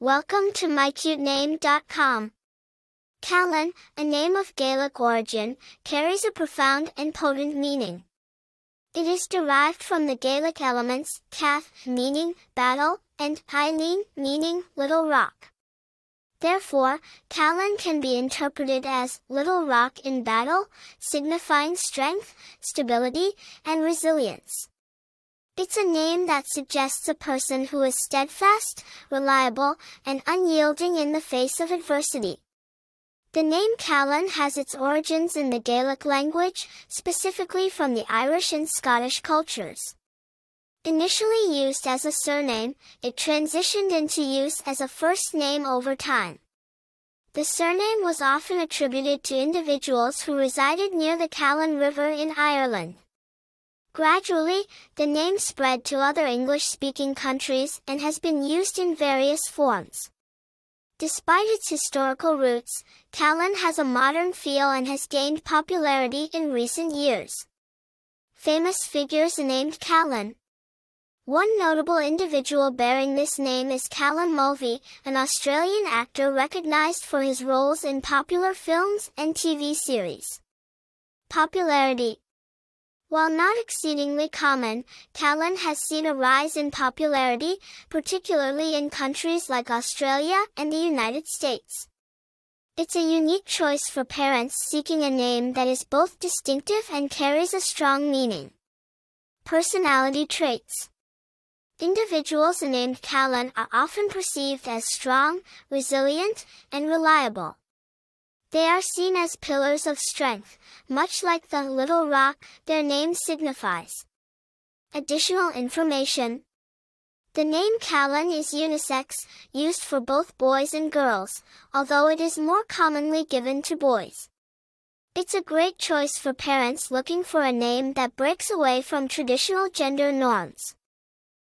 Welcome 0.00 0.52
to 0.54 0.68
mycutename.com. 0.68 2.30
Callan, 3.20 3.72
a 3.96 4.04
name 4.04 4.36
of 4.36 4.54
Gaelic 4.54 5.00
origin, 5.00 5.56
carries 5.82 6.24
a 6.24 6.30
profound 6.30 6.92
and 6.96 7.12
potent 7.12 7.56
meaning. 7.56 8.04
It 8.94 9.08
is 9.08 9.26
derived 9.26 9.82
from 9.82 10.06
the 10.06 10.14
Gaelic 10.14 10.60
elements, 10.60 11.20
cath, 11.32 11.72
meaning 11.84 12.34
battle, 12.54 13.00
and 13.18 13.42
Eileen, 13.52 14.04
meaning 14.14 14.62
little 14.76 15.08
rock. 15.08 15.50
Therefore, 16.38 17.00
Callan 17.28 17.76
can 17.76 18.00
be 18.00 18.16
interpreted 18.16 18.86
as 18.86 19.20
little 19.28 19.66
rock 19.66 19.98
in 20.06 20.22
battle, 20.22 20.66
signifying 21.00 21.74
strength, 21.74 22.36
stability, 22.60 23.32
and 23.64 23.82
resilience. 23.82 24.68
It's 25.60 25.76
a 25.76 25.82
name 25.82 26.28
that 26.28 26.46
suggests 26.46 27.08
a 27.08 27.14
person 27.14 27.66
who 27.66 27.82
is 27.82 27.96
steadfast, 27.98 28.84
reliable, 29.10 29.74
and 30.06 30.22
unyielding 30.24 30.94
in 30.94 31.10
the 31.10 31.20
face 31.20 31.58
of 31.58 31.72
adversity. 31.72 32.36
The 33.32 33.42
name 33.42 33.76
Callan 33.76 34.28
has 34.28 34.56
its 34.56 34.76
origins 34.76 35.36
in 35.36 35.50
the 35.50 35.58
Gaelic 35.58 36.04
language, 36.04 36.68
specifically 36.86 37.68
from 37.68 37.94
the 37.94 38.06
Irish 38.08 38.52
and 38.52 38.68
Scottish 38.68 39.18
cultures. 39.18 39.96
Initially 40.84 41.60
used 41.64 41.88
as 41.88 42.04
a 42.04 42.12
surname, 42.12 42.76
it 43.02 43.16
transitioned 43.16 43.90
into 43.90 44.22
use 44.22 44.62
as 44.64 44.80
a 44.80 44.86
first 44.86 45.34
name 45.34 45.66
over 45.66 45.96
time. 45.96 46.38
The 47.32 47.42
surname 47.42 48.04
was 48.04 48.22
often 48.22 48.60
attributed 48.60 49.24
to 49.24 49.36
individuals 49.36 50.20
who 50.20 50.36
resided 50.36 50.94
near 50.94 51.18
the 51.18 51.26
Callan 51.26 51.78
River 51.78 52.08
in 52.08 52.34
Ireland. 52.36 52.94
Gradually, 53.92 54.64
the 54.96 55.06
name 55.06 55.38
spread 55.38 55.84
to 55.84 55.98
other 55.98 56.26
English-speaking 56.26 57.14
countries 57.14 57.80
and 57.86 58.00
has 58.00 58.18
been 58.18 58.44
used 58.44 58.78
in 58.78 58.94
various 58.94 59.48
forms. 59.48 60.10
Despite 60.98 61.46
its 61.48 61.68
historical 61.68 62.36
roots, 62.36 62.82
Callan 63.12 63.54
has 63.56 63.78
a 63.78 63.84
modern 63.84 64.32
feel 64.32 64.70
and 64.70 64.86
has 64.88 65.06
gained 65.06 65.44
popularity 65.44 66.28
in 66.32 66.52
recent 66.52 66.94
years. 66.94 67.46
Famous 68.34 68.84
figures 68.84 69.38
named 69.38 69.80
Callan. 69.80 70.34
One 71.24 71.58
notable 71.58 71.98
individual 71.98 72.70
bearing 72.70 73.14
this 73.14 73.38
name 73.38 73.70
is 73.70 73.86
Callan 73.86 74.34
Mulvey, 74.34 74.80
an 75.04 75.16
Australian 75.16 75.84
actor 75.86 76.32
recognized 76.32 77.04
for 77.04 77.20
his 77.20 77.44
roles 77.44 77.84
in 77.84 78.00
popular 78.00 78.54
films 78.54 79.10
and 79.16 79.34
TV 79.34 79.74
series. 79.74 80.40
Popularity 81.28 82.20
while 83.08 83.30
not 83.30 83.56
exceedingly 83.58 84.28
common, 84.28 84.84
Callan 85.14 85.56
has 85.56 85.78
seen 85.78 86.06
a 86.06 86.14
rise 86.14 86.56
in 86.56 86.70
popularity, 86.70 87.56
particularly 87.88 88.74
in 88.74 88.90
countries 88.90 89.48
like 89.48 89.70
Australia 89.70 90.44
and 90.56 90.72
the 90.72 90.76
United 90.76 91.26
States. 91.26 91.88
It's 92.76 92.94
a 92.94 93.00
unique 93.00 93.44
choice 93.44 93.88
for 93.88 94.04
parents 94.04 94.54
seeking 94.70 95.02
a 95.02 95.10
name 95.10 95.54
that 95.54 95.66
is 95.66 95.84
both 95.84 96.20
distinctive 96.20 96.88
and 96.92 97.10
carries 97.10 97.52
a 97.52 97.60
strong 97.60 98.10
meaning. 98.10 98.52
Personality 99.44 100.26
traits. 100.26 100.90
Individuals 101.80 102.60
named 102.62 103.02
Callan 103.02 103.52
are 103.56 103.68
often 103.72 104.08
perceived 104.08 104.68
as 104.68 104.84
strong, 104.84 105.40
resilient, 105.70 106.44
and 106.70 106.86
reliable. 106.86 107.56
They 108.50 108.66
are 108.66 108.80
seen 108.80 109.14
as 109.14 109.36
pillars 109.36 109.86
of 109.86 109.98
strength, 109.98 110.56
much 110.88 111.22
like 111.22 111.48
the 111.48 111.62
little 111.64 112.08
rock 112.08 112.42
their 112.64 112.82
name 112.82 113.12
signifies. 113.12 114.06
Additional 114.94 115.50
information. 115.50 116.44
The 117.34 117.44
name 117.44 117.78
Callan 117.78 118.32
is 118.32 118.54
unisex, 118.54 119.26
used 119.52 119.82
for 119.82 120.00
both 120.00 120.38
boys 120.38 120.72
and 120.72 120.90
girls, 120.90 121.42
although 121.74 122.08
it 122.08 122.20
is 122.20 122.38
more 122.38 122.64
commonly 122.64 123.24
given 123.24 123.60
to 123.62 123.76
boys. 123.76 124.30
It's 125.14 125.34
a 125.34 125.42
great 125.42 125.76
choice 125.76 126.16
for 126.16 126.32
parents 126.32 126.90
looking 126.90 127.24
for 127.24 127.42
a 127.42 127.52
name 127.52 127.92
that 127.94 128.16
breaks 128.16 128.50
away 128.50 128.80
from 128.80 129.08
traditional 129.08 129.68
gender 129.68 130.10
norms. 130.10 130.74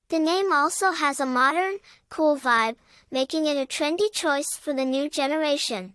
The 0.09 0.19
name 0.19 0.53
also 0.53 0.93
has 0.93 1.21
a 1.21 1.27
modern, 1.27 1.79
cool 2.11 2.37
vibe, 2.37 2.77
making 3.11 3.47
it 3.47 3.57
a 3.57 3.65
trendy 3.65 4.13
choice 4.13 4.57
for 4.57 4.75
the 4.75 4.85
new 4.85 5.09
generation. 5.09 5.95